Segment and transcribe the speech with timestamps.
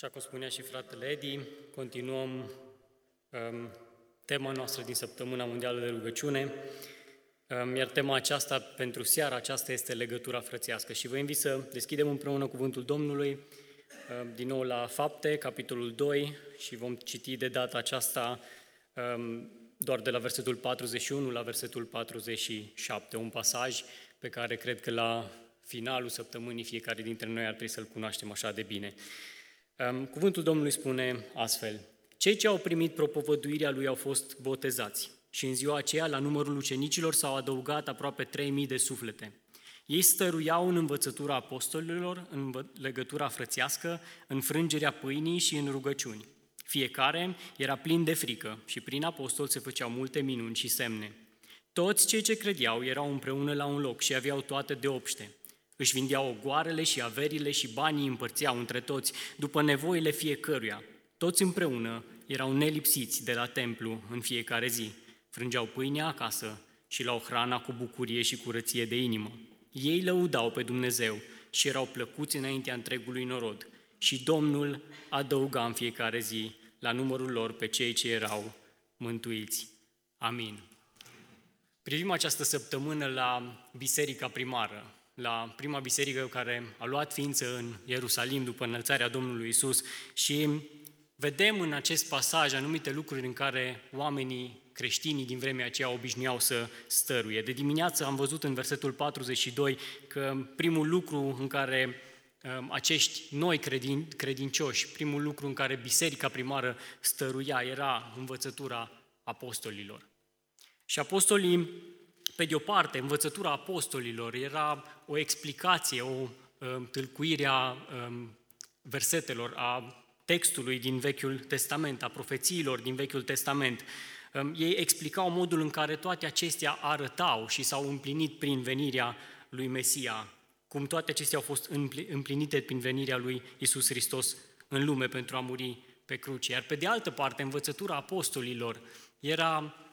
[0.00, 1.38] Așa cum spunea și fratele Edi,
[1.74, 2.50] continuăm
[3.30, 3.70] um,
[4.24, 6.52] tema noastră din Săptămâna Mondială de Rugăciune,
[7.62, 10.92] um, iar tema aceasta pentru seara aceasta este legătura frățească.
[10.92, 16.36] Și vă invit să deschidem împreună cuvântul Domnului, um, din nou la Fapte, capitolul 2,
[16.58, 18.40] și vom citi de data aceasta
[19.14, 23.82] um, doar de la versetul 41 la versetul 47, un pasaj
[24.18, 25.30] pe care cred că la
[25.64, 28.94] finalul săptămânii fiecare dintre noi ar trebui să-l cunoaștem așa de bine.
[30.10, 31.80] Cuvântul Domnului spune astfel,
[32.16, 36.56] Cei ce au primit propovăduirea lui au fost botezați și în ziua aceea, la numărul
[36.56, 39.42] ucenicilor, s-au adăugat aproape 3000 de suflete.
[39.86, 46.28] Ei stăruiau în învățătura apostolilor, în legătura frățească, în frângerea pâinii și în rugăciuni.
[46.64, 51.16] Fiecare era plin de frică și prin apostol se făceau multe minuni și semne.
[51.72, 55.36] Toți cei ce credeau erau împreună la un loc și aveau toate de obște.
[55.80, 60.82] Își vindeau ogoarele și averile și banii împărțeau între toți, după nevoile fiecăruia.
[61.16, 64.90] Toți împreună erau nelipsiți de la templu în fiecare zi.
[65.30, 69.38] Frângeau pâinea acasă și luau hrana cu bucurie și curăție de inimă.
[69.72, 73.68] Ei lăudau pe Dumnezeu și erau plăcuți înaintea întregului norod.
[73.98, 78.54] Și Domnul adăuga în fiecare zi la numărul lor pe cei ce erau
[78.96, 79.68] mântuiți.
[80.16, 80.58] Amin.
[81.82, 88.44] Privim această săptămână la biserica primară, la prima biserică care a luat ființă în Ierusalim
[88.44, 90.48] după înălțarea Domnului Isus și
[91.14, 96.68] vedem în acest pasaj anumite lucruri în care oamenii creștinii din vremea aceea obișnuiau să
[96.86, 97.42] stăruie.
[97.42, 101.94] De dimineață am văzut în versetul 42 că primul lucru în care
[102.58, 108.90] um, acești noi credin, credincioși, primul lucru în care biserica primară stăruia era învățătura
[109.22, 110.08] apostolilor.
[110.84, 111.68] Și apostolii
[112.38, 118.36] pe de o parte, învățătura apostolilor era o explicație, o um, tâlcuire a um,
[118.82, 123.84] versetelor, a textului din Vechiul Testament, a profețiilor din Vechiul Testament.
[124.32, 129.16] Um, ei explicau modul în care toate acestea arătau și s-au împlinit prin venirea
[129.48, 130.28] lui Mesia,
[130.68, 131.70] cum toate acestea au fost
[132.10, 134.36] împlinite prin venirea lui Isus Hristos
[134.68, 136.52] în lume pentru a muri pe cruce.
[136.52, 138.80] Iar pe de altă parte, învățătura apostolilor
[139.20, 139.87] era Ehm,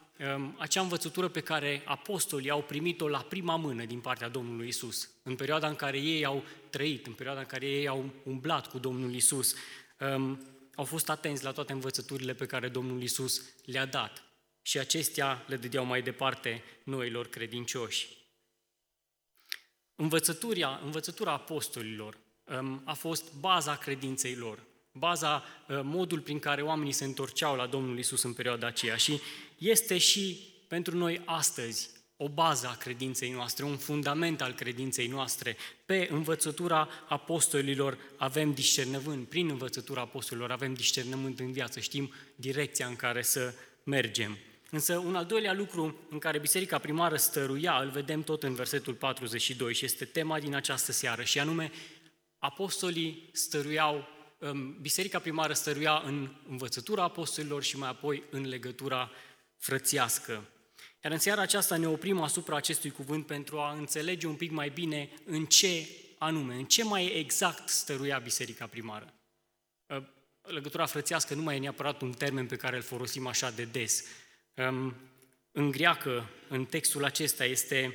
[0.57, 5.35] acea învățătură pe care apostolii au primit-o la prima mână din partea Domnului Isus, în
[5.35, 9.13] perioada în care ei au trăit, în perioada în care ei au umblat cu Domnul
[9.13, 9.55] Isus,
[9.97, 14.23] ehm, au fost atenți la toate învățăturile pe care Domnul Isus le-a dat.
[14.61, 18.07] Și acestea le dădeau mai departe noilor credincioși.
[19.95, 24.63] Învățătura, învățătura apostolilor ehm, a fost baza credinței lor,
[24.97, 25.43] baza,
[25.83, 29.19] modul prin care oamenii se întorceau la Domnul Isus în perioada aceea și
[29.57, 35.57] este și pentru noi astăzi o bază a credinței noastre, un fundament al credinței noastre.
[35.85, 42.95] Pe învățătura apostolilor avem discernământ, prin învățătura apostolilor avem discernământ în viață, știm direcția în
[42.95, 44.37] care să mergem.
[44.69, 48.93] Însă un al doilea lucru în care biserica primară stăruia, îl vedem tot în versetul
[48.93, 51.71] 42 și este tema din această seară și anume
[52.39, 54.07] apostolii stăruiau,
[54.81, 59.11] biserica primară stăruia în învățătura apostolilor și mai apoi în legătura
[59.57, 60.49] frățiască.
[61.03, 64.69] Iar în seara aceasta ne oprim asupra acestui cuvânt pentru a înțelege un pic mai
[64.69, 69.13] bine în ce anume, în ce mai exact stăruia biserica primară.
[69.89, 70.03] Ă,
[70.41, 74.03] legătura frățească nu mai e neapărat un termen pe care îl folosim așa de des.
[75.51, 77.93] În greacă, în textul acesta, este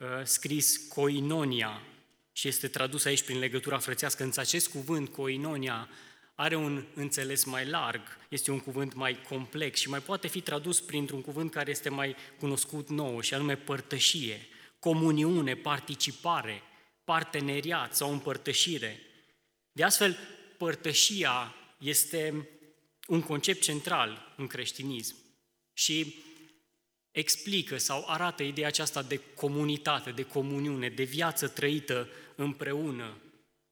[0.00, 1.82] ă, scris koinonia
[2.32, 4.22] și este tradus aici prin legătura frățească.
[4.22, 5.88] Însă acest cuvânt, koinonia,
[6.34, 10.80] are un înțeles mai larg, este un cuvânt mai complex și mai poate fi tradus
[10.80, 14.48] printr-un cuvânt care este mai cunoscut nou, și anume părtășie,
[14.78, 16.62] comuniune, participare,
[17.04, 19.00] parteneriat sau împărtășire.
[19.72, 20.18] De astfel,
[20.58, 22.48] părtășia este
[23.06, 25.16] un concept central în creștinism
[25.72, 26.14] și
[27.10, 33.16] explică sau arată ideea aceasta de comunitate, de comuniune, de viață trăită împreună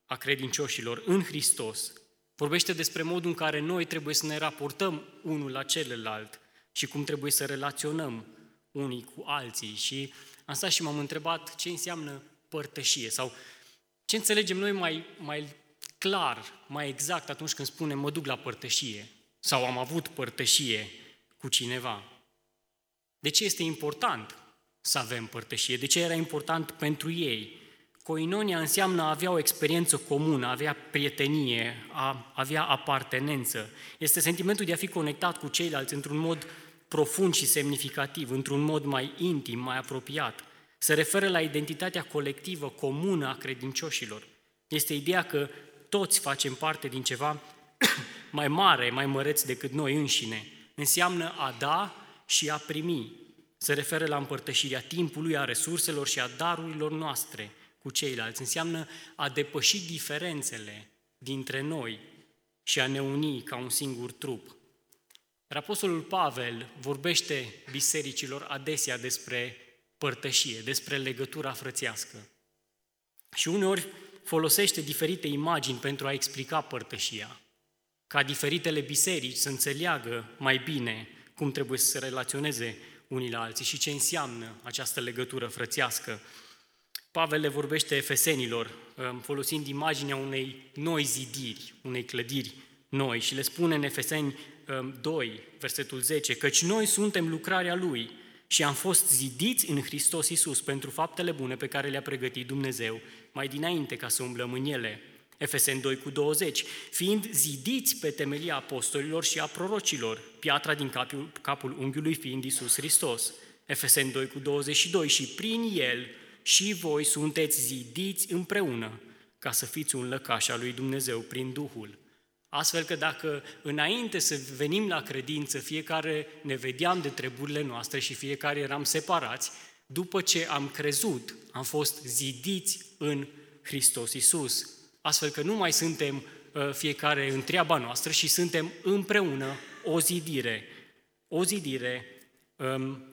[0.07, 1.93] a credincioșilor în Hristos,
[2.41, 6.41] Vorbește despre modul în care noi trebuie să ne raportăm unul la celălalt
[6.73, 8.27] și cum trebuie să relaționăm
[8.71, 9.75] unii cu alții.
[9.75, 10.13] Și
[10.45, 13.33] am stat și m-am întrebat ce înseamnă părtășie sau
[14.05, 15.57] ce înțelegem noi mai, mai
[15.99, 19.09] clar, mai exact atunci când spunem mă duc la părtășie
[19.39, 20.91] sau am avut părtășie
[21.39, 22.03] cu cineva.
[23.19, 24.37] De ce este important
[24.81, 25.77] să avem părtășie?
[25.77, 27.60] De ce era important pentru ei?
[28.03, 33.71] Coinonia înseamnă a avea o experiență comună, a avea prietenie, a avea apartenență.
[33.99, 36.47] Este sentimentul de a fi conectat cu ceilalți într-un mod
[36.89, 40.45] profund și semnificativ, într-un mod mai intim, mai apropiat.
[40.79, 44.27] Se referă la identitatea colectivă comună a credincioșilor.
[44.69, 45.49] Este ideea că
[45.89, 47.41] toți facem parte din ceva
[48.31, 50.47] mai mare, mai măreț decât noi înșine.
[50.75, 51.95] Înseamnă a da
[52.27, 53.13] și a primi.
[53.57, 57.51] Se referă la împărtășirea timpului, a resurselor și a darurilor noastre
[57.83, 58.41] cu ceilalți.
[58.41, 62.01] Înseamnă a depăși diferențele dintre noi
[62.63, 64.57] și a ne uni ca un singur trup.
[65.49, 69.57] Apostolul Pavel vorbește bisericilor adesea despre
[69.99, 72.29] părtășie, despre legătura frățească.
[73.37, 73.87] Și uneori
[74.25, 77.41] folosește diferite imagini pentru a explica părtășia,
[78.07, 82.79] ca diferitele biserici să înțeleagă mai bine cum trebuie să se relaționeze
[83.09, 86.21] unii la alții și ce înseamnă această legătură frățească.
[87.11, 88.71] Pavel le vorbește efesenilor,
[89.11, 92.55] um, folosind imaginea unei noi zidiri, unei clădiri
[92.89, 94.39] noi și le spune în Efeseni
[95.01, 98.11] 2, um, versetul 10, căci noi suntem lucrarea Lui
[98.47, 103.01] și am fost zidiți în Hristos Iisus pentru faptele bune pe care le-a pregătit Dumnezeu
[103.33, 105.01] mai dinainte ca să umblăm în ele.
[105.39, 111.33] Efesen 2 cu 20, fiind zidiți pe temelia apostolilor și a prorocilor, piatra din capul,
[111.41, 113.33] capul unghiului fiind Iisus Hristos.
[113.67, 116.07] Efesen 2 cu 22, și prin el
[116.43, 119.01] și voi sunteți zidiți împreună
[119.39, 121.99] ca să fiți un lăcaș al lui Dumnezeu prin Duhul.
[122.49, 128.15] Astfel că dacă înainte să venim la credință, fiecare ne vedeam de treburile noastre și
[128.15, 129.51] fiecare eram separați,
[129.87, 133.27] după ce am crezut, am fost zidiți în
[133.63, 134.79] Hristos Isus.
[135.01, 136.23] Astfel că nu mai suntem
[136.53, 139.55] uh, fiecare în treaba noastră și suntem împreună
[139.85, 140.65] o zidire.
[141.29, 142.05] O zidire
[142.57, 143.10] um,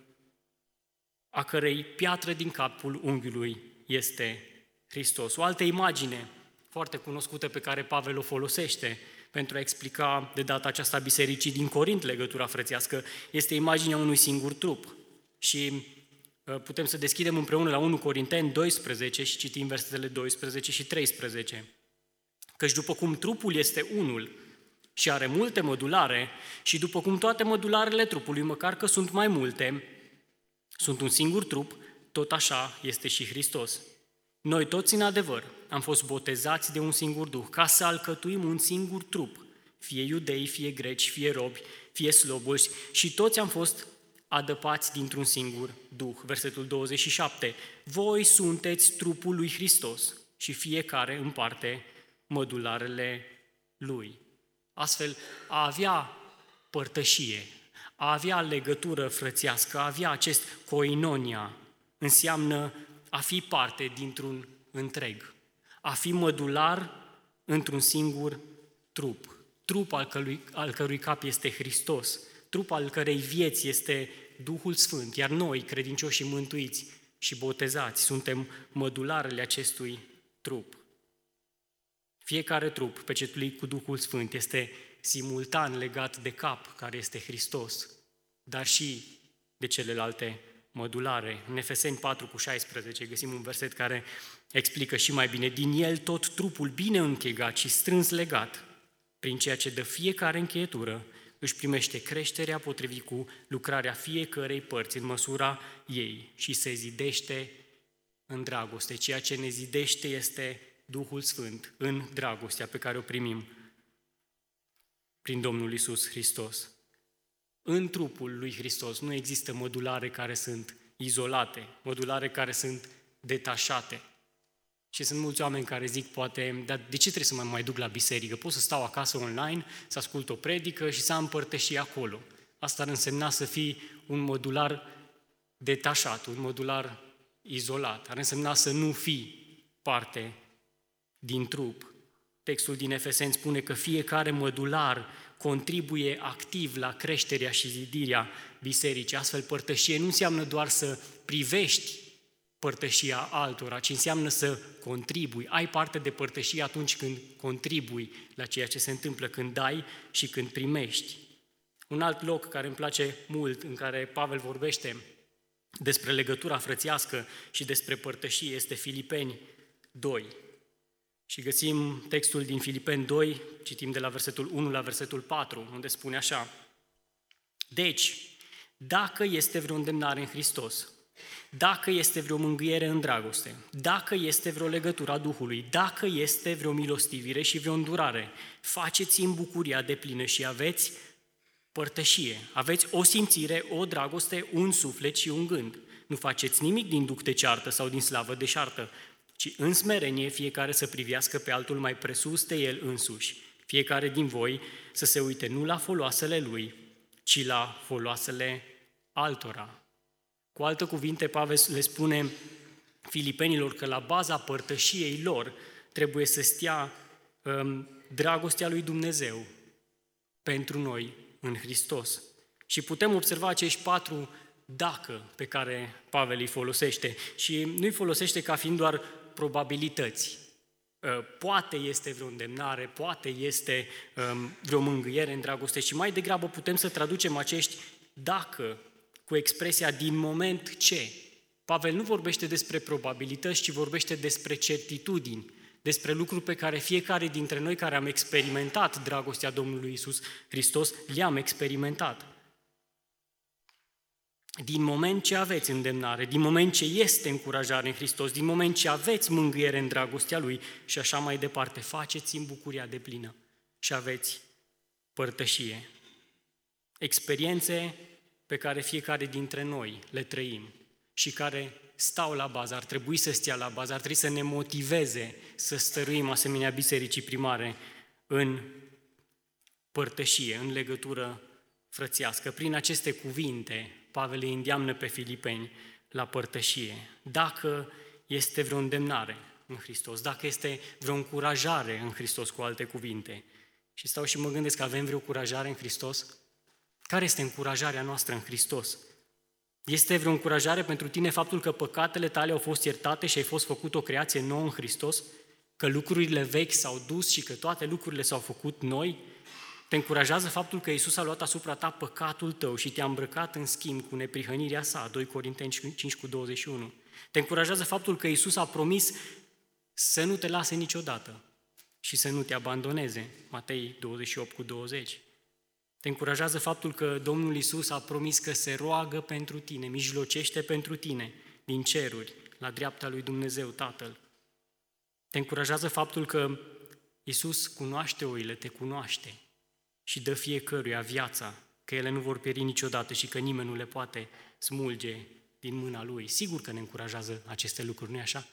[1.38, 4.44] a cărei piatră din capul unghiului este
[4.89, 5.36] Hristos.
[5.36, 6.30] O altă imagine
[6.69, 9.00] foarte cunoscută pe care Pavel o folosește
[9.31, 14.54] pentru a explica de data aceasta bisericii din Corint legătura frățească, este imaginea unui singur
[14.54, 14.95] trup.
[15.38, 15.86] Și
[16.44, 21.66] uh, putem să deschidem împreună la 1 Corinteni 12 și citim versetele 12 și 13.
[22.57, 24.31] Căci după cum trupul este unul
[24.94, 26.30] și are multe mădulare
[26.63, 29.83] și după cum toate mădularele trupului, măcar că sunt mai multe,
[30.80, 31.76] sunt un singur trup,
[32.12, 33.80] tot așa este și Hristos.
[34.42, 38.58] Noi toți în adevăr am fost botezați de un singur Duh, ca să alcătuim un
[38.58, 39.46] singur trup,
[39.80, 43.88] fie iudei, fie greci, fie robi, fie sloboși, și toți am fost
[44.28, 46.16] adăpați dintr-un singur Duh.
[46.26, 47.56] Versetul 27.
[47.84, 51.86] Voi sunteți trupul lui Hristos și fiecare în parte
[52.28, 53.26] mădularele
[53.78, 54.20] lui.
[54.74, 56.18] Astfel, a avea
[56.70, 57.48] părtășie,
[58.00, 61.56] a avea legătură frățească, a avea acest coinonia,
[61.98, 62.74] înseamnă
[63.10, 65.34] a fi parte dintr-un întreg,
[65.82, 67.06] a fi mădular
[67.46, 68.40] într-un singur
[68.92, 69.36] trup.
[69.66, 74.10] Trup al cărui, al cărui cap este Hristos, trup al cărei vieți este
[74.44, 76.86] Duhul Sfânt, iar noi, credincioși și mântuiți
[77.18, 80.00] și botezați, suntem mădularele acestui
[80.42, 80.78] trup.
[82.18, 84.72] Fiecare trup pecetuit cu Duhul Sfânt este
[85.02, 87.88] simultan legat de cap, care este Hristos,
[88.44, 89.18] dar și
[89.58, 90.40] de celelalte
[90.72, 91.44] mădulare.
[91.50, 94.04] În Efeseni 4 cu 16 găsim un verset care
[94.52, 95.48] explică și mai bine.
[95.48, 98.64] Din el tot trupul bine închegat și strâns legat,
[99.20, 101.06] prin ceea ce dă fiecare încheietură,
[101.40, 107.52] își primește creșterea potrivit cu lucrarea fiecărei părți în măsura ei și se zidește
[108.26, 108.96] în dragoste.
[108.96, 113.48] Ceea ce ne zidește este Duhul Sfânt în dragostea pe care o primim
[115.28, 116.69] prin Domnul Isus Hristos.
[117.62, 124.02] În trupul lui Hristos nu există modulare care sunt izolate, modulare care sunt detașate.
[124.90, 127.78] Și sunt mulți oameni care zic, poate, dar de ce trebuie să mă mai duc
[127.78, 128.36] la biserică?
[128.36, 132.22] Pot să stau acasă online, să ascult o predică și să am părtășii acolo.
[132.60, 134.88] Asta ar însemna să fii un modular
[135.57, 137.00] detașat, un modular
[137.42, 138.10] izolat.
[138.10, 139.46] Ar însemna să nu fii
[139.81, 140.34] parte
[141.19, 141.96] din trup.
[142.47, 148.30] Textul din Efeseni spune că fiecare modular contribuie activ la creșterea și zidirea
[148.61, 149.18] bisericii.
[149.18, 151.99] Astfel, părtășie nu înseamnă doar să privești
[152.59, 155.47] părtășia altora, ci înseamnă să contribui.
[155.49, 160.27] Ai parte de părtășie atunci când contribui la ceea ce se întâmplă, când dai și
[160.27, 161.18] când primești.
[161.87, 164.95] Un alt loc care îmi place mult, în care Pavel vorbește
[165.80, 169.39] despre legătura frățească și despre părtășie, este Filipeni
[169.92, 170.25] 2.
[171.30, 175.88] Și găsim textul din Filipeni 2, citim de la versetul 1 la versetul 4, unde
[175.88, 176.48] spune așa,
[177.68, 178.18] Deci,
[178.78, 180.92] dacă este vreo îndemnare în Hristos,
[181.50, 186.72] dacă este vreo mângâiere în dragoste, dacă este vreo legătură a Duhului, dacă este vreo
[186.72, 188.30] milostivire și vreo îndurare,
[188.62, 190.92] faceți în bucuria de plină și aveți
[191.72, 195.78] părtășie, aveți o simțire, o dragoste, un suflet și un gând.
[196.07, 198.90] Nu faceți nimic din duc de ceartă sau din slavă de șartă,
[199.38, 204.28] ci în smerenie fiecare să privească pe altul mai presus de el însuși, fiecare din
[204.28, 204.62] voi
[204.94, 206.74] să se uite nu la foloasele lui,
[207.24, 208.64] ci la foloasele
[209.12, 209.84] altora.
[210.54, 212.32] Cu alte cuvinte, Pavel le spune
[213.02, 215.54] filipenilor că la baza părtășiei lor
[215.92, 216.92] trebuie să stea
[217.42, 219.46] um, dragostea lui Dumnezeu
[220.44, 222.22] pentru noi în Hristos.
[222.66, 224.30] Și putem observa acești patru
[224.66, 229.02] dacă pe care Pavel îi folosește și nu îi folosește ca fiind doar
[229.38, 230.38] probabilități.
[231.00, 233.88] Uh, poate este vreo îndemnare, poate este
[234.32, 237.76] um, vreo mângâiere în dragoste și mai degrabă putem să traducem acești
[238.14, 238.78] dacă
[239.26, 241.12] cu expresia din moment ce.
[241.66, 245.46] Pavel nu vorbește despre probabilități, ci vorbește despre certitudini,
[245.82, 251.36] despre lucruri pe care fiecare dintre noi care am experimentat dragostea Domnului Isus Hristos, le-am
[251.36, 252.26] experimentat.
[254.64, 258.90] Din moment ce aveți îndemnare, din moment ce este încurajare în Hristos, din moment ce
[258.90, 263.35] aveți mângâiere în dragostea Lui și așa mai departe, faceți în bucuria de plină
[263.80, 264.42] și aveți
[265.14, 265.90] părtășie.
[266.99, 267.95] Experiențe
[268.45, 270.73] pe care fiecare dintre noi le trăim
[271.14, 274.42] și care stau la bază, ar trebui să stea la bază, ar trebui să ne
[274.42, 277.76] motiveze să stăruim asemenea bisericii primare
[278.28, 278.61] în
[279.92, 281.42] părtășie, în legătură
[281.90, 282.52] frățiască.
[282.52, 285.71] Prin aceste cuvinte, Pavel îi îndeamnă pe filipeni
[286.09, 287.09] la părtășie.
[287.24, 287.92] Dacă
[288.28, 293.44] este vreo îndemnare în Hristos, dacă este vreo încurajare în Hristos, cu alte cuvinte.
[293.94, 296.40] Și stau și mă gândesc că avem vreo încurajare în Hristos?
[297.02, 298.97] Care este încurajarea noastră în Hristos?
[299.83, 303.66] Este vreo încurajare pentru tine faptul că păcatele tale au fost iertate și ai fost
[303.66, 305.24] făcut o creație nouă în Hristos?
[305.76, 309.19] Că lucrurile vechi s-au dus și că toate lucrurile s-au făcut noi?
[309.90, 313.66] Te încurajează faptul că Isus a luat asupra ta păcatul tău și te-a îmbrăcat în
[313.66, 316.94] schimb cu neprihănirea sa, 2 Corinteni 5 cu 21.
[317.32, 319.14] Te încurajează faptul că Isus a promis
[319.94, 321.44] să nu te lase niciodată
[322.00, 325.20] și să nu te abandoneze, Matei 28 cu 20.
[326.00, 330.96] Te încurajează faptul că Domnul Isus a promis că se roagă pentru tine, mijlocește pentru
[330.96, 331.34] tine
[331.66, 334.18] din ceruri, la dreapta lui Dumnezeu Tatăl.
[335.30, 336.60] Te încurajează faptul că
[337.24, 339.34] Isus cunoaște oile, te cunoaște
[340.07, 341.54] și dă fiecăruia viața,
[341.85, 345.18] că ele nu vor pieri niciodată și că nimeni nu le poate smulge
[345.59, 346.28] din mâna Lui.
[346.28, 348.47] Sigur că ne încurajează aceste lucruri, nu-i așa?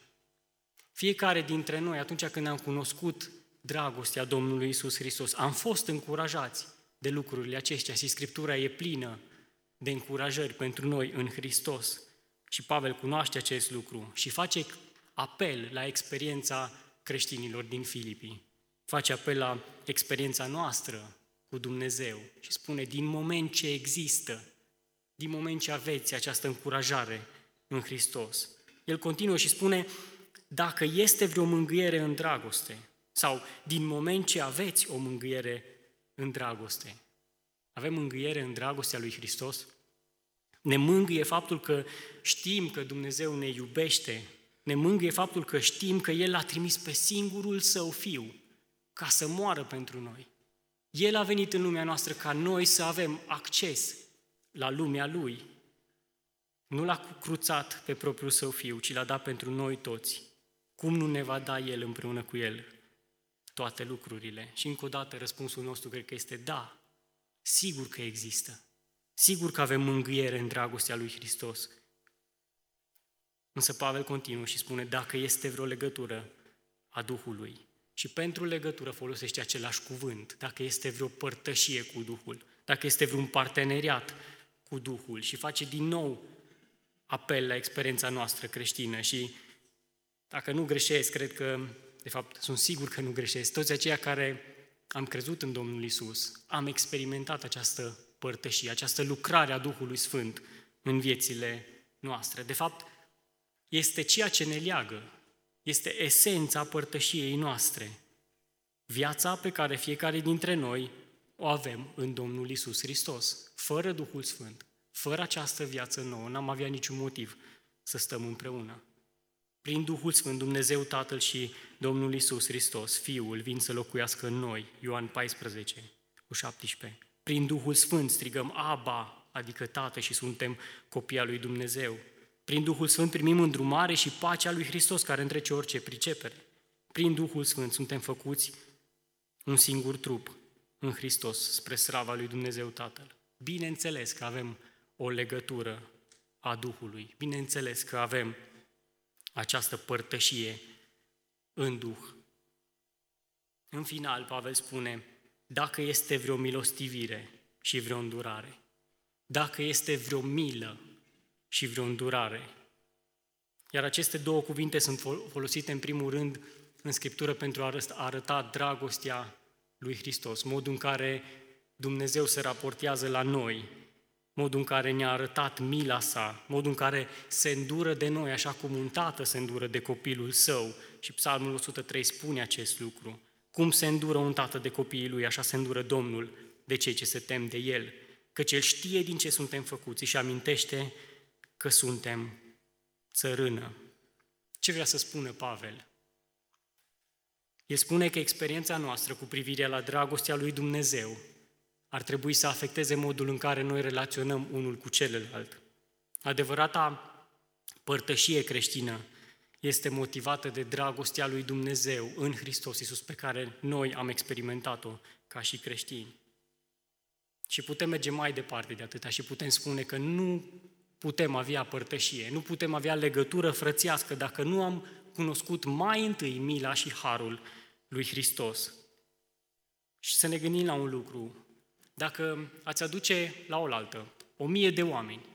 [0.92, 3.30] Fiecare dintre noi, atunci când am cunoscut
[3.61, 6.66] dragostea Domnului Isus Hristos, am fost încurajați
[6.99, 9.18] de lucrurile acestea și Scriptura e plină
[9.76, 12.00] de încurajări pentru noi în Hristos.
[12.49, 14.66] Și Pavel cunoaște acest lucru și face
[15.12, 18.42] apel la experiența creștinilor din Filipii.
[18.84, 21.16] Face apel la experiența noastră
[21.54, 24.44] cu Dumnezeu și spune, din moment ce există,
[25.14, 27.26] din moment ce aveți această încurajare
[27.66, 28.49] în Hristos.
[28.84, 29.87] El continuă și spune,
[30.49, 32.78] dacă este vreo mângâiere în dragoste,
[33.12, 35.64] sau din moment ce aveți o mângâiere
[36.14, 36.96] în dragoste.
[37.73, 39.66] Avem mângâiere în dragostea lui Hristos?
[40.61, 41.84] Ne mângâie faptul că
[42.23, 44.23] știm că Dumnezeu ne iubește,
[44.62, 48.34] ne mângâie faptul că știm că El a trimis pe singurul Său Fiu
[48.92, 50.32] ca să moară pentru noi.
[50.94, 53.96] El a venit în lumea noastră ca noi să avem acces
[54.50, 55.44] la lumea Lui.
[56.66, 60.22] Nu l-a cruțat pe propriul Său Fiu, ci l-a dat pentru noi toți.
[60.74, 62.66] Cum nu ne va da El împreună cu El
[63.54, 64.50] toate lucrurile?
[64.54, 66.80] Și încă o dată răspunsul nostru cred că este da,
[67.42, 68.64] sigur că există.
[69.14, 71.68] Sigur că avem mângâiere în dragostea lui Hristos.
[73.52, 76.30] Însă Pavel continuă și spune, dacă este vreo legătură
[76.88, 82.86] a Duhului, și pentru legătură folosește același cuvânt, dacă este vreo părtășie cu Duhul, dacă
[82.86, 84.14] este vreun parteneriat
[84.68, 86.28] cu Duhul și face din nou
[87.06, 89.34] apel la experiența noastră creștină și
[90.28, 91.66] dacă nu greșesc, cred că,
[92.02, 94.42] de fapt, sunt sigur că nu greșesc, toți aceia care
[94.88, 100.42] am crezut în Domnul Isus, am experimentat această părtășie, această lucrare a Duhului Sfânt
[100.82, 101.66] în viețile
[101.98, 102.42] noastre.
[102.42, 102.86] De fapt,
[103.68, 105.13] este ceea ce ne leagă,
[105.64, 107.99] este esența părtășiei noastre.
[108.87, 110.90] Viața pe care fiecare dintre noi
[111.37, 113.52] o avem în Domnul Isus Hristos.
[113.54, 117.37] Fără Duhul Sfânt, fără această viață nouă, n-am avea niciun motiv
[117.83, 118.83] să stăm împreună.
[119.61, 124.66] Prin Duhul Sfânt, Dumnezeu Tatăl și Domnul Isus Hristos, Fiul, vin să locuiască în noi,
[124.80, 125.92] Ioan 14,
[126.26, 126.99] cu 17.
[127.23, 130.56] Prin Duhul Sfânt strigăm Aba, adică Tată și suntem
[130.88, 131.99] copii al lui Dumnezeu.
[132.44, 136.46] Prin Duhul Sfânt primim îndrumare și pacea lui Hristos care întrece orice pricepere.
[136.92, 138.52] Prin Duhul Sfânt suntem făcuți
[139.44, 140.36] un singur trup
[140.78, 143.16] în Hristos spre slava lui Dumnezeu Tatăl.
[143.36, 144.58] Bineînțeles că avem
[144.96, 145.90] o legătură
[146.40, 148.36] a Duhului, bineînțeles că avem
[149.32, 150.60] această părtășie
[151.52, 152.14] în Duh.
[153.68, 155.04] În final, Pavel spune,
[155.46, 157.30] dacă este vreo milostivire
[157.62, 158.58] și vreo îndurare,
[159.26, 160.80] dacă este vreo milă
[161.54, 162.40] și vreo îndurare.
[163.70, 166.40] Iar aceste două cuvinte sunt folosite în primul rând
[166.82, 169.37] în Scriptură pentru a arăta dragostea
[169.78, 171.23] lui Hristos, modul în care
[171.76, 173.68] Dumnezeu se raportează la noi,
[174.32, 178.50] modul în care ne-a arătat mila sa, modul în care se îndură de noi, așa
[178.50, 180.75] cum un tată se îndură de copilul său.
[181.00, 183.20] Și Psalmul 103 spune acest lucru.
[183.50, 186.30] Cum se îndură un tată de copiii lui, așa se îndură Domnul
[186.64, 187.92] de cei ce se tem de el,
[188.32, 190.92] căci el știe din ce suntem făcuți și amintește
[191.64, 192.38] că suntem
[193.14, 193.73] țărână.
[194.59, 195.87] Ce vrea să spună Pavel?
[197.66, 201.16] El spune că experiența noastră cu privire la dragostea lui Dumnezeu
[201.88, 205.61] ar trebui să afecteze modul în care noi relaționăm unul cu celălalt.
[206.23, 206.88] Adevărata
[207.85, 209.00] părtășie creștină
[209.61, 215.40] este motivată de dragostea lui Dumnezeu în Hristos Iisus pe care noi am experimentat-o ca
[215.40, 216.21] și creștini.
[217.49, 220.44] Și putem merge mai departe de atâta și putem spune că nu
[221.04, 226.75] putem avea părtășie, nu putem avea legătură frățiască dacă nu am cunoscut mai întâi mila
[226.75, 227.40] și harul
[227.88, 228.73] lui Hristos.
[229.99, 231.46] Și să ne gândim la un lucru.
[231.94, 235.26] Dacă ați aduce la oaltă o mie de oameni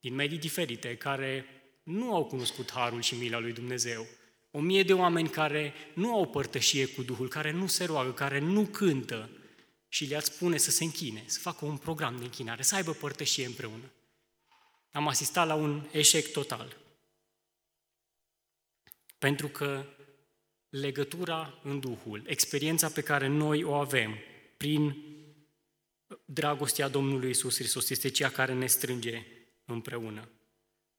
[0.00, 1.44] din medii diferite care
[1.82, 4.06] nu au cunoscut harul și mila lui Dumnezeu,
[4.50, 8.38] o mie de oameni care nu au părtășie cu Duhul, care nu se roagă, care
[8.38, 9.30] nu cântă
[9.88, 13.46] și le-ați spune să se închine, să facă un program de închinare, să aibă părtășie
[13.46, 13.90] împreună.
[14.92, 16.76] Am asistat la un eșec total.
[19.18, 19.84] Pentru că
[20.68, 24.18] legătura în Duhul, experiența pe care noi o avem
[24.56, 25.04] prin
[26.24, 29.26] dragostea Domnului Isus Hristos este cea care ne strânge
[29.64, 30.28] împreună.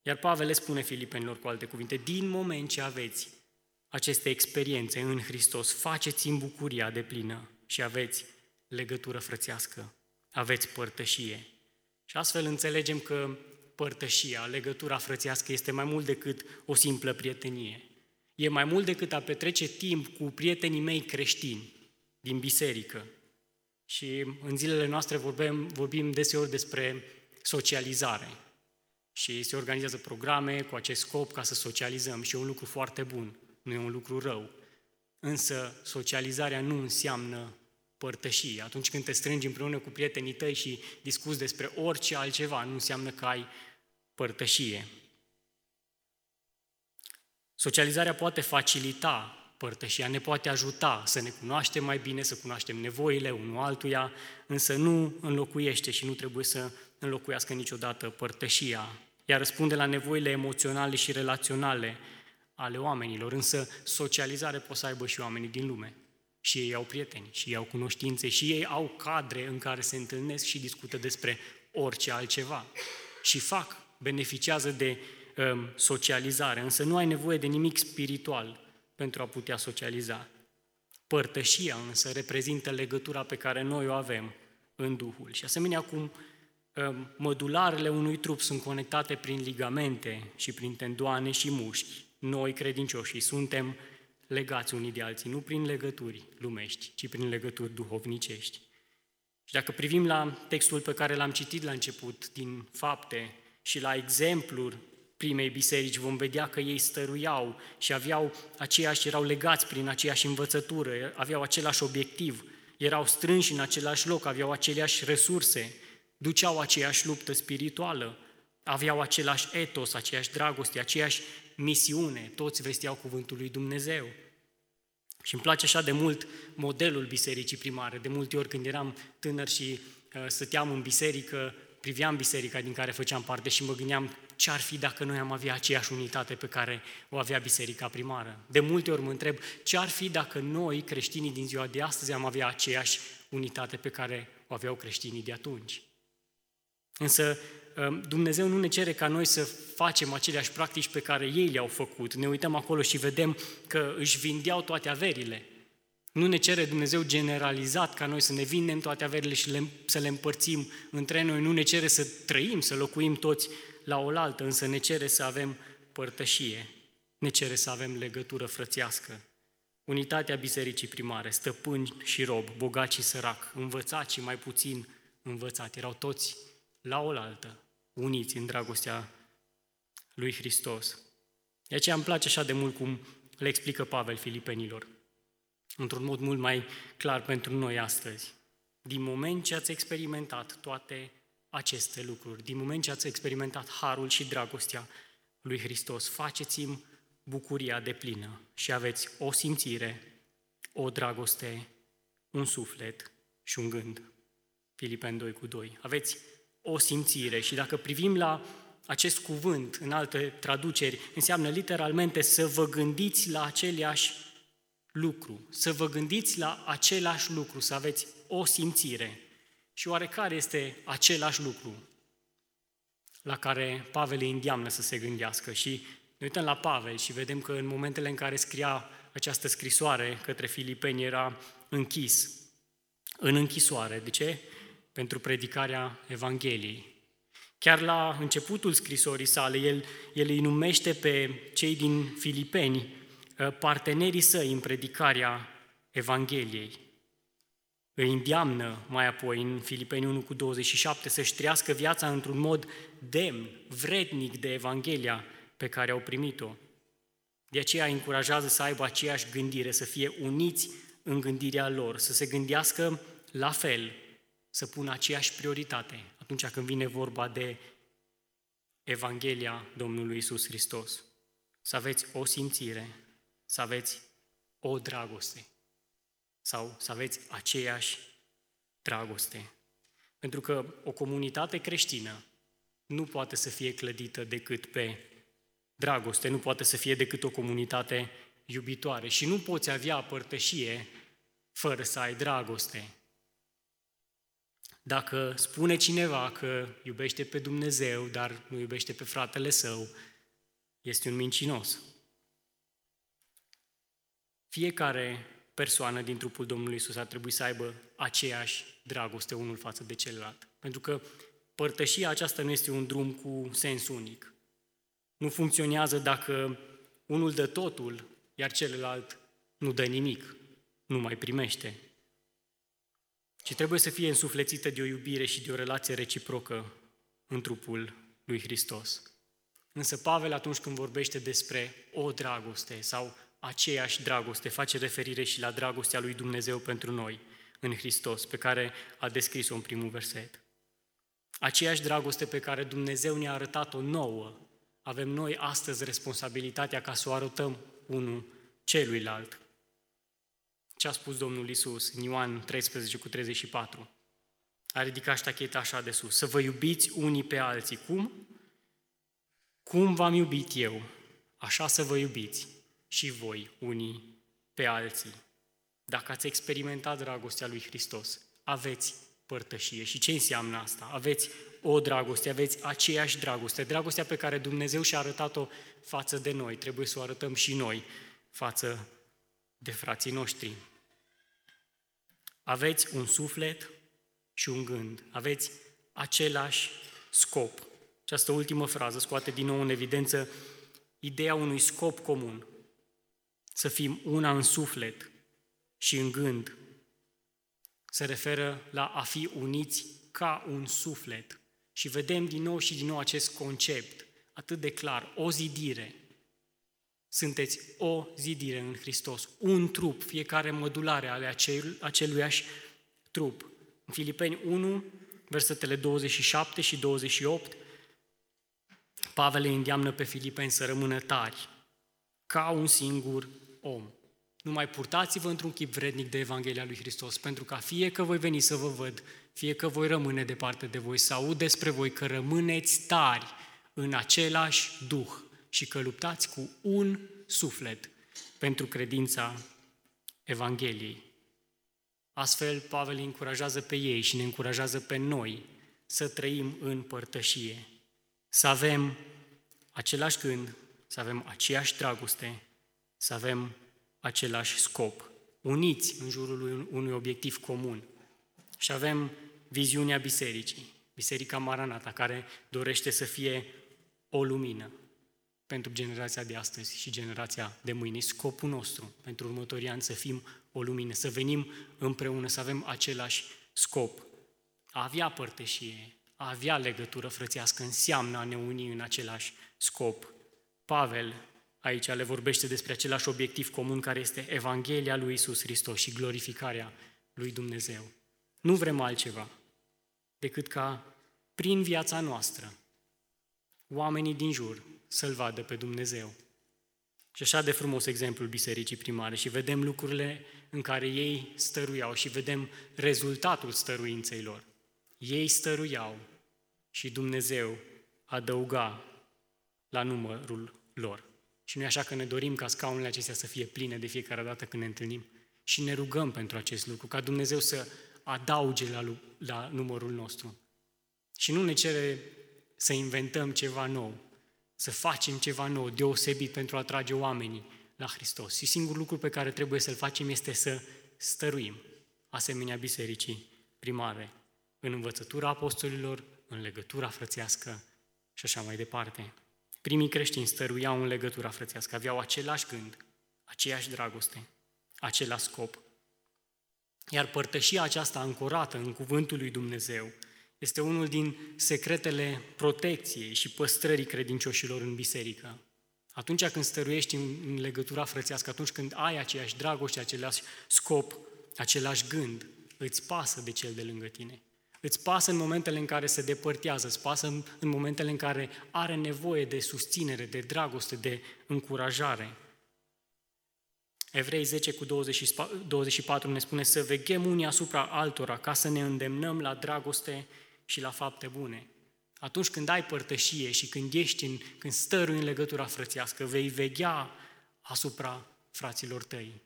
[0.02, 3.30] Iar Pavel le spune filipenilor cu alte cuvinte, din moment ce aveți
[3.88, 8.26] aceste experiențe în Hristos, faceți în bucuria de plină și aveți
[8.68, 9.94] legătură frățească,
[10.32, 11.48] aveți părtășie.
[12.06, 13.38] Și astfel înțelegem că
[13.82, 17.84] părtășia, legătura frățească este mai mult decât o simplă prietenie.
[18.36, 21.74] E mai mult decât a petrece timp cu prietenii mei creștini
[22.20, 23.06] din biserică.
[23.86, 27.04] Și în zilele noastre vorbim, vorbim deseori despre
[27.42, 28.28] socializare.
[29.12, 33.04] Și se organizează programe cu acest scop ca să socializăm și e un lucru foarte
[33.04, 34.50] bun, nu e un lucru rău.
[35.20, 37.56] Însă socializarea nu înseamnă
[37.98, 38.62] părtășie.
[38.62, 43.10] Atunci când te strângi împreună cu prietenii tăi și discuți despre orice altceva, nu înseamnă
[43.10, 43.46] că ai
[44.16, 44.88] părtășie.
[47.56, 53.32] Socializarea poate facilita părtășia, ne poate ajuta să ne cunoaștem mai bine, să cunoaștem nevoile
[53.32, 54.12] unul altuia,
[54.48, 59.00] însă nu înlocuiește și nu trebuie să înlocuiască niciodată părtășia.
[59.26, 61.98] Ea răspunde la nevoile emoționale și relaționale
[62.56, 65.94] ale oamenilor, însă socializare pot să aibă și oamenii din lume.
[66.40, 69.96] Și ei au prieteni, și ei au cunoștințe, și ei au cadre în care se
[69.96, 71.40] întâlnesc și discută despre
[71.72, 72.66] orice altceva.
[73.24, 74.98] Și fac, beneficiază de
[75.38, 78.60] um, socializare, însă nu ai nevoie de nimic spiritual
[78.96, 80.28] pentru a putea socializa.
[81.08, 84.34] Părtășia însă reprezintă legătura pe care noi o avem
[84.76, 85.34] în Duhul.
[85.34, 86.12] Și asemenea cum
[86.76, 93.20] um, mădularele unui trup sunt conectate prin ligamente și prin tendoane și mușchi, noi credincioșii
[93.20, 93.76] suntem
[94.28, 98.58] legați unii de alții, nu prin legături lumești, ci prin legături duhovnicești.
[99.44, 103.96] Și dacă privim la textul pe care l-am citit la început, din fapte, și la
[103.96, 104.78] exemplul
[105.18, 111.14] primei biserici, vom vedea că ei stăruiau și aveau aceeași, erau legați prin aceeași învățătură,
[111.16, 112.44] aveau același obiectiv,
[112.78, 115.74] erau strânși în același loc, aveau aceleași resurse,
[116.18, 118.18] duceau aceeași luptă spirituală,
[118.64, 121.22] aveau același etos, aceeași dragoste, aceeași
[121.56, 124.06] misiune, toți vesteau cuvântul lui Dumnezeu.
[125.24, 127.98] Și îmi place așa de mult modelul bisericii primare.
[127.98, 129.80] De multe ori când eram tânăr și
[130.16, 134.60] uh, stăteam în biserică, priveam biserica din care făceam parte și mă gândeam ce ar
[134.60, 138.40] fi dacă noi am avea aceeași unitate pe care o avea biserica primară.
[138.48, 142.12] De multe ori mă întreb ce ar fi dacă noi, creștinii din ziua de astăzi,
[142.12, 145.82] am avea aceeași unitate pe care o aveau creștinii de atunci.
[146.98, 147.38] Însă
[147.76, 149.44] Ehm, Dumnezeu nu ne cere ca noi să
[149.76, 152.14] facem aceleași practici pe care ei le-au făcut.
[152.14, 155.46] Ne uităm acolo și vedem că își vindeau toate averile.
[156.12, 160.00] Nu ne cere Dumnezeu generalizat ca noi să ne vindem toate averile și le, să
[160.00, 161.42] le împărțim între noi.
[161.42, 163.50] Nu ne cere să trăim, să locuim toți
[163.84, 165.58] la oaltă, însă ne cere să avem
[165.92, 166.70] părtășie.
[167.18, 169.22] Ne cere să avem legătură frățească.
[169.84, 174.88] Unitatea bisericii primare, stăpâni și rob, bogați și sărac, învățați și mai puțin
[175.22, 176.38] învățați, erau toți
[176.82, 177.60] la oaltă,
[177.94, 179.10] uniți în dragostea
[180.14, 180.98] lui Hristos.
[181.68, 183.00] De aceea îmi place așa de mult cum
[183.38, 184.88] le explică Pavel filipenilor.
[185.78, 186.64] Într-un mod mult mai
[186.98, 188.34] clar pentru noi astăzi.
[188.82, 191.12] Din moment ce ați experimentat toate
[191.50, 194.88] aceste lucruri, din moment ce ați experimentat harul și dragostea
[195.42, 196.84] lui Hristos, faceți-mi
[197.24, 200.02] bucuria de plină și aveți o simțire,
[200.74, 201.68] o dragoste,
[202.30, 203.12] un suflet
[203.44, 204.02] și un gând.
[204.76, 205.78] Filipen 2 cu 2.
[205.82, 206.18] Aveți
[206.62, 208.46] o simțire și dacă privim la
[208.86, 214.14] acest cuvânt în alte traduceri, înseamnă literalmente să vă gândiți la aceleași
[214.92, 219.20] lucru, să vă gândiți la același lucru, să aveți o simțire.
[219.74, 221.90] Și oarecare este același lucru
[223.22, 225.52] la care Pavel îi îndeamnă să se gândească?
[225.52, 225.86] Și
[226.18, 230.48] ne uităm la Pavel și vedem că în momentele în care scria această scrisoare către
[230.48, 231.38] filipeni era
[231.70, 232.40] închis,
[233.18, 234.02] în închisoare.
[234.04, 234.40] De ce?
[234.92, 236.90] Pentru predicarea Evangheliei.
[237.58, 243.01] Chiar la începutul scrisorii sale, el, el îi numește pe cei din Filipeni uh,
[243.50, 245.48] partenerii săi în predicarea
[245.92, 246.80] Evangheliei.
[247.94, 252.68] Îi îndeamnă mai apoi în Filipeni 1 cu 27 să-și trăiască viața într-un mod
[253.10, 255.26] demn, vrednic de Evanghelia
[255.58, 256.56] pe care au primit-o.
[257.48, 260.70] De aceea îi încurajează să aibă aceeași gândire, să fie uniți
[261.04, 263.02] în gândirea lor, să se gândească
[263.32, 263.92] la fel,
[264.50, 267.58] să pună aceeași prioritate atunci când vine vorba de
[268.84, 271.04] Evanghelia Domnului Isus Hristos.
[271.62, 272.88] Să aveți o simțire,
[273.52, 274.02] să aveți
[274.60, 275.48] o dragoste
[276.42, 277.98] sau să aveți aceeași
[278.82, 279.52] dragoste.
[280.20, 282.24] Pentru că o comunitate creștină
[282.86, 284.98] nu poate să fie clădită decât pe
[285.76, 288.12] dragoste, nu poate să fie decât o comunitate
[288.46, 290.88] iubitoare și nu poți avea părtășie
[291.52, 292.94] fără să ai dragoste.
[294.82, 299.88] Dacă spune cineva că iubește pe Dumnezeu, dar nu iubește pe fratele său,
[300.82, 301.80] este un mincinos.
[304.52, 309.94] Fiecare persoană din trupul Domnului Isus ar trebui să aibă aceeași dragoste unul față de
[309.96, 310.48] celălalt.
[310.60, 311.02] Pentru că
[311.56, 314.34] părtășia aceasta nu este un drum cu sens unic.
[315.18, 316.60] Nu funcționează dacă
[317.06, 319.20] unul dă totul, iar celălalt
[319.58, 320.36] nu dă nimic,
[320.86, 321.80] nu mai primește.
[323.36, 326.74] Ci trebuie să fie însuflețită de o iubire și de o relație reciprocă
[327.28, 329.02] în trupul lui Hristos.
[329.72, 335.52] Însă Pavel atunci când vorbește despre o dragoste sau aceeași dragoste, face referire și la
[335.52, 337.20] dragostea lui Dumnezeu pentru noi
[337.60, 340.42] în Hristos, pe care a descris-o în primul verset.
[341.40, 344.38] Aceeași dragoste pe care Dumnezeu ne-a arătat-o nouă,
[344.82, 348.26] avem noi astăzi responsabilitatea ca să o arătăm unul
[348.64, 349.40] celuilalt.
[350.76, 353.90] Ce a spus Domnul Isus în Ioan 13 cu 34?
[354.68, 356.16] A ridicat ștacheta așa de sus.
[356.16, 357.78] Să vă iubiți unii pe alții.
[357.78, 358.28] Cum?
[359.64, 360.82] Cum v-am iubit eu,
[361.38, 362.61] așa să vă iubiți
[362.92, 364.24] și voi unii
[364.54, 365.14] pe alții.
[365.86, 369.84] Dacă ați experimentat dragostea lui Hristos, aveți părtășie.
[369.84, 370.90] Și ce înseamnă asta?
[370.92, 371.30] Aveți
[371.62, 373.64] o dragoste, aveți aceeași dragoste.
[373.64, 375.48] Dragostea pe care Dumnezeu și-a arătat-o
[375.86, 377.84] față de noi, trebuie să o arătăm și noi
[378.30, 378.88] față
[379.58, 380.52] de frații noștri.
[382.44, 383.70] Aveți un suflet
[384.34, 385.52] și un gând, aveți
[385.94, 386.70] același
[387.10, 387.60] scop.
[388.02, 390.28] Această ultimă frază scoate din nou în evidență
[391.00, 392.46] ideea unui scop comun
[393.54, 395.12] să fim una în suflet
[395.78, 396.58] și în gând.
[397.86, 401.40] Se referă la a fi uniți ca un suflet.
[401.74, 405.96] Și vedem din nou și din nou acest concept atât de clar, o zidire.
[407.08, 412.44] Sunteți o zidire în Hristos, un trup, fiecare modulare ale acel, aceluiași
[413.12, 413.50] trup.
[413.86, 414.84] În Filipeni 1,
[415.28, 417.58] versetele 27 și 28,
[419.14, 421.50] Pavel îi îndeamnă pe Filipeni să rămână tari,
[422.26, 423.30] ca un singur
[423.62, 423.92] om.
[424.42, 428.18] Nu mai purtați-vă într-un chip vrednic de Evanghelia lui Hristos, pentru ca fie că voi
[428.18, 431.92] veni să vă văd, fie că voi rămâne departe de voi, să aud despre voi
[431.92, 433.26] că rămâneți tari
[433.74, 435.12] în același Duh
[435.50, 437.90] și că luptați cu un suflet
[438.38, 439.42] pentru credința
[440.24, 441.04] Evangheliei.
[442.14, 445.46] Astfel, Pavel îi încurajează pe ei și ne încurajează pe noi
[445.86, 447.68] să trăim în părtășie,
[448.30, 448.98] să avem
[449.72, 450.56] același gând,
[450.88, 452.42] să avem aceeași dragoste,
[453.02, 453.56] să avem
[454.00, 455.12] același scop,
[455.42, 457.84] uniți în jurul unui obiectiv comun.
[458.58, 459.12] Și avem
[459.48, 463.46] viziunea bisericii, Biserica Maranata, care dorește să fie
[464.10, 464.72] o lumină
[465.48, 468.00] pentru generația de astăzi și generația de mâine.
[468.00, 473.24] Scopul nostru pentru următorii ani să fim o lumină, să venim împreună, să avem același
[473.54, 474.00] scop.
[474.72, 480.14] A avea părtășie, a avea legătură frățească înseamnă a ne uni în același scop.
[480.66, 481.14] Pavel
[481.62, 486.74] aici le vorbește despre același obiectiv comun care este Evanghelia lui Isus Hristos și glorificarea
[487.14, 487.92] lui Dumnezeu.
[488.42, 489.30] Nu vrem altceva
[490.20, 490.96] decât ca
[491.36, 492.54] prin viața noastră
[493.68, 496.14] oamenii din jur să-L vadă pe Dumnezeu.
[497.14, 502.10] Și așa de frumos exemplul bisericii primare și vedem lucrurile în care ei stăruiau și
[502.10, 504.44] vedem rezultatul stăruinței lor.
[504.98, 505.98] Ei stăruiau
[506.70, 507.58] și Dumnezeu
[508.06, 508.84] adăuga
[509.70, 511.11] la numărul lor.
[511.52, 514.24] Și nu e așa că ne dorim ca scaunele acestea să fie pline de fiecare
[514.24, 515.06] dată când ne întâlnim
[515.44, 517.68] și ne rugăm pentru acest lucru, ca Dumnezeu să
[518.04, 520.40] adauge la, la numărul nostru.
[521.18, 522.00] Și nu ne cere
[522.56, 523.98] să inventăm ceva nou,
[524.56, 528.38] să facem ceva nou, deosebit pentru a atrage oamenii la Hristos.
[528.38, 530.62] Și singurul lucru pe care trebuie să-l facem este să
[530.98, 531.62] stăruim,
[532.10, 534.14] asemenea bisericii primare,
[534.60, 537.64] în învățătura apostolilor, în legătura frățească
[538.14, 539.14] și așa mai departe.
[539.62, 542.78] Primii creștini stăruiau în legătura frățească, aveau același gând,
[543.24, 544.28] aceeași dragoste,
[544.76, 545.60] același scop.
[546.90, 549.92] Iar părtășia aceasta ancorată în cuvântul lui Dumnezeu
[550.38, 555.40] este unul din secretele protecției și păstrării credincioșilor în biserică.
[555.92, 560.98] Atunci când stăruiești în legătura frățească, atunci când ai aceeași dragoste, același scop,
[561.36, 564.22] același gând, îți pasă de cel de lângă tine.
[564.64, 567.08] Îți pasă în momentele în care se depărtează, îți pasă
[567.40, 572.16] în momentele în care are nevoie de susținere, de dragoste, de încurajare.
[573.92, 579.22] Evrei 10 cu 24 ne spune să veghem unii asupra altora ca să ne îndemnăm
[579.22, 580.08] la dragoste
[580.46, 581.48] și la fapte bune.
[582.00, 586.92] Atunci când ai părtășie și când ești în, când stărui în legătura frățească, vei veghea
[587.42, 589.22] asupra fraților tăi.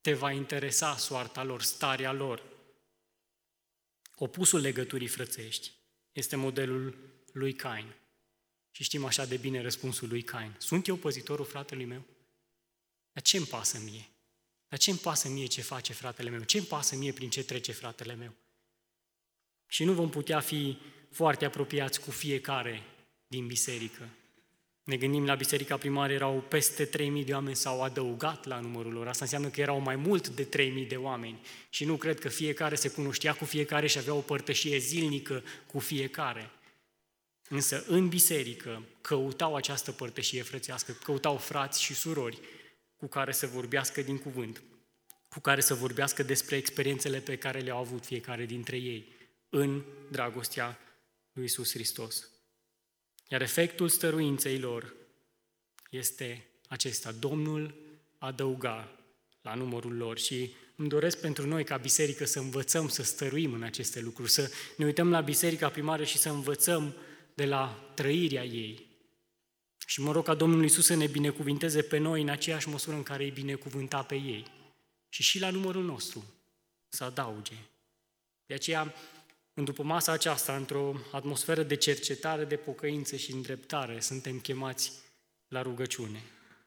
[0.00, 2.42] Te va interesa soarta lor, starea lor.
[4.18, 5.72] Opusul legăturii frățești
[6.12, 6.98] este modelul
[7.32, 7.94] lui Cain.
[8.70, 10.54] Și știm așa de bine răspunsul lui Cain.
[10.58, 12.04] Sunt eu păzitorul fratelui meu?
[13.12, 14.08] Dar ce-mi pasă mie?
[14.68, 16.42] Dar ce-mi pasă mie ce face fratele meu?
[16.42, 18.34] Ce-mi pasă mie prin ce trece fratele meu?
[19.66, 20.78] Și nu vom putea fi
[21.10, 22.82] foarte apropiați cu fiecare
[23.26, 24.08] din biserică.
[24.88, 29.08] Ne gândim la biserica primară, erau peste 3.000 de oameni, s-au adăugat la numărul lor.
[29.08, 30.48] Asta înseamnă că erau mai mult de
[30.82, 31.40] 3.000 de oameni.
[31.68, 35.78] Și nu cred că fiecare se cunoștea cu fiecare și avea o părtășie zilnică cu
[35.78, 36.50] fiecare.
[37.48, 42.40] Însă în biserică căutau această părtășie frățească, căutau frați și surori
[42.96, 44.62] cu care să vorbească din cuvânt,
[45.28, 49.12] cu care să vorbească despre experiențele pe care le-au avut fiecare dintre ei
[49.48, 50.78] în dragostea
[51.32, 52.28] lui Isus Hristos.
[53.28, 54.94] Iar efectul stăruinței lor
[55.90, 57.12] este acesta.
[57.12, 57.74] Domnul
[58.18, 58.98] adăuga
[59.42, 63.62] la numărul lor și îmi doresc pentru noi ca biserică să învățăm să stăruim în
[63.62, 66.94] aceste lucruri, să ne uităm la biserica primară și să învățăm
[67.34, 68.86] de la trăirea ei.
[69.86, 73.02] Și mă rog ca Domnul Iisus să ne binecuvinteze pe noi în aceeași măsură în
[73.02, 74.44] care îi binecuvânta pe ei.
[75.08, 76.24] Și și la numărul nostru
[76.88, 77.54] să adauge.
[78.46, 78.94] De aceea
[79.58, 84.92] în după masa aceasta, într-o atmosferă de cercetare, de pocăință și îndreptare, suntem chemați
[85.48, 86.22] la rugăciune.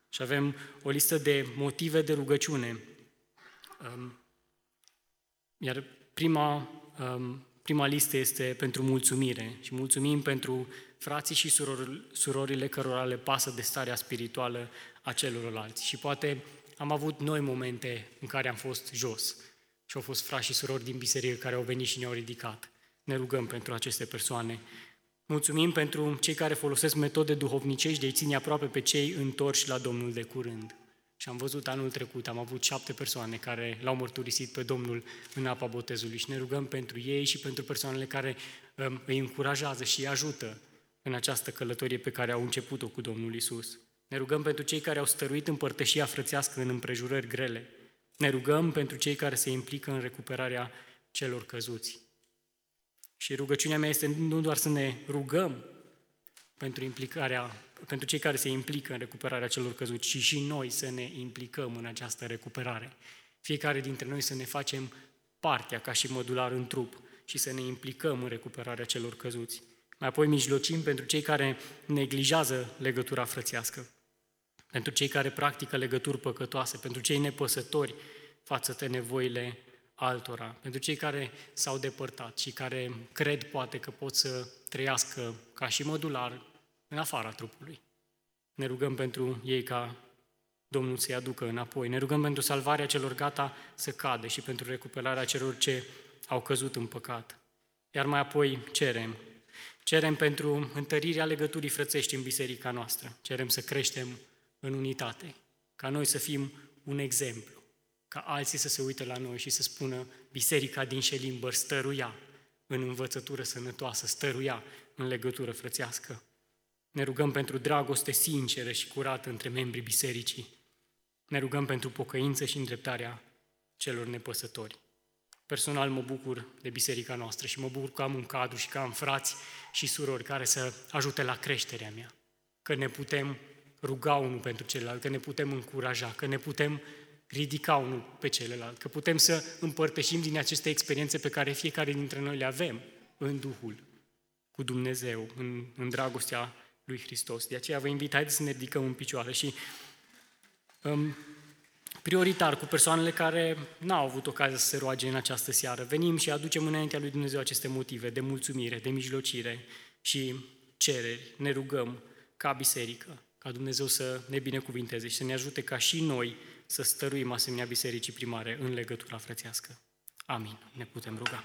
[0.10, 2.80] Și avem o listă de motive de rugăciune.
[3.96, 4.18] Um,
[5.58, 11.50] iar prima, um, prima listă este pentru mulțumire și mulțumim pentru frații și
[12.12, 14.70] surorile cărora le pasă de starea spirituală
[15.02, 15.86] a celorlalți.
[15.86, 16.44] Și poate
[16.78, 19.36] am avut noi momente în care am fost jos
[19.86, 22.71] și au fost frați și surori din biserică care au venit și ne-au ridicat
[23.04, 24.60] ne rugăm pentru aceste persoane.
[25.26, 29.78] Mulțumim pentru cei care folosesc metode duhovnicești de a-i ține aproape pe cei întorși la
[29.78, 30.76] Domnul de curând.
[31.18, 35.04] Și am văzut anul trecut, am avut șapte persoane care l-au mărturisit pe Domnul
[35.36, 38.36] în apa botezului și ne rugăm pentru ei și pentru persoanele care
[38.76, 40.62] um, îi încurajează și îi ajută
[41.02, 43.80] în această călătorie pe care au început-o cu Domnul Isus.
[44.08, 47.70] Ne rugăm pentru cei care au stăruit în părtășia frățească în împrejurări grele.
[48.18, 50.72] Ne rugăm pentru cei care se implică în recuperarea
[51.12, 52.00] celor căzuți.
[53.22, 55.66] Și rugăciunea mea este nu doar să ne rugăm
[56.58, 60.90] pentru implicarea, pentru cei care se implică în recuperarea celor căzuți, ci și noi să
[60.90, 62.94] ne implicăm în această recuperare.
[63.42, 64.94] Fiecare dintre noi să ne facem
[65.40, 69.62] partea ca și modular în trup și să ne implicăm în recuperarea celor căzuți.
[70.00, 73.90] Mai apoi mijlocim pentru cei care neglijează legătura frățească,
[74.72, 77.96] pentru cei care practică legături păcătoase, pentru cei nepăsători
[78.44, 79.58] față de nevoile
[80.06, 85.68] altora, pentru cei care s-au depărtat și care cred poate că pot să trăiască ca
[85.68, 86.42] și modular
[86.88, 87.82] în afara trupului.
[88.54, 89.96] Ne rugăm pentru ei ca
[90.68, 91.88] Domnul să-i aducă înapoi.
[91.88, 95.84] Ne rugăm pentru salvarea celor gata să cadă și pentru recuperarea celor ce
[96.28, 97.38] au căzut în păcat.
[97.92, 99.16] Iar mai apoi cerem
[99.84, 103.18] Cerem pentru întărirea legăturii frățești în biserica noastră.
[103.22, 104.08] Cerem să creștem
[104.60, 105.36] în unitate,
[105.76, 106.52] ca noi să fim
[106.84, 107.61] un exemplu,
[108.12, 112.16] ca alții să se uite la noi și să spună biserica din Șelimbăr stăruia
[112.68, 114.64] în învățătură sănătoasă, stăruia
[114.96, 116.24] în legătură frățească.
[116.92, 120.48] Ne rugăm pentru dragoste sinceră și curată între membrii bisericii.
[121.28, 123.22] Ne rugăm pentru pocăință și îndreptarea
[123.76, 124.80] celor nepăsători.
[125.46, 128.78] Personal mă bucur de biserica noastră și mă bucur că am un cadru și că
[128.78, 129.36] am frați
[129.72, 132.14] și surori care să ajute la creșterea mea.
[132.62, 133.38] Că ne putem
[133.82, 136.82] ruga unul pentru celălalt, că ne putem încuraja, că ne putem
[137.32, 142.20] ridica unul pe celălalt, că putem să împărtășim din aceste experiențe pe care fiecare dintre
[142.20, 142.82] noi le avem
[143.18, 143.84] în Duhul,
[144.52, 147.48] cu Dumnezeu, în, în dragostea lui Hristos.
[147.48, 149.54] De aceea vă invit, haideți să ne ridicăm în picioare și
[150.84, 151.16] um,
[152.02, 155.84] prioritar cu persoanele care n-au avut ocazia să se roage în această seară.
[155.84, 159.66] Venim și aducem înaintea lui Dumnezeu aceste motive de mulțumire, de mijlocire
[160.02, 160.36] și
[160.78, 161.34] cereri.
[161.38, 162.04] Ne rugăm
[162.38, 166.36] ca biserică, ca Dumnezeu să ne binecuvinteze și să ne ajute ca și noi
[166.72, 169.80] să stăruim asemenea bisericii primare în legătura frățească.
[170.26, 170.58] Amin.
[170.72, 171.44] Ne putem ruga.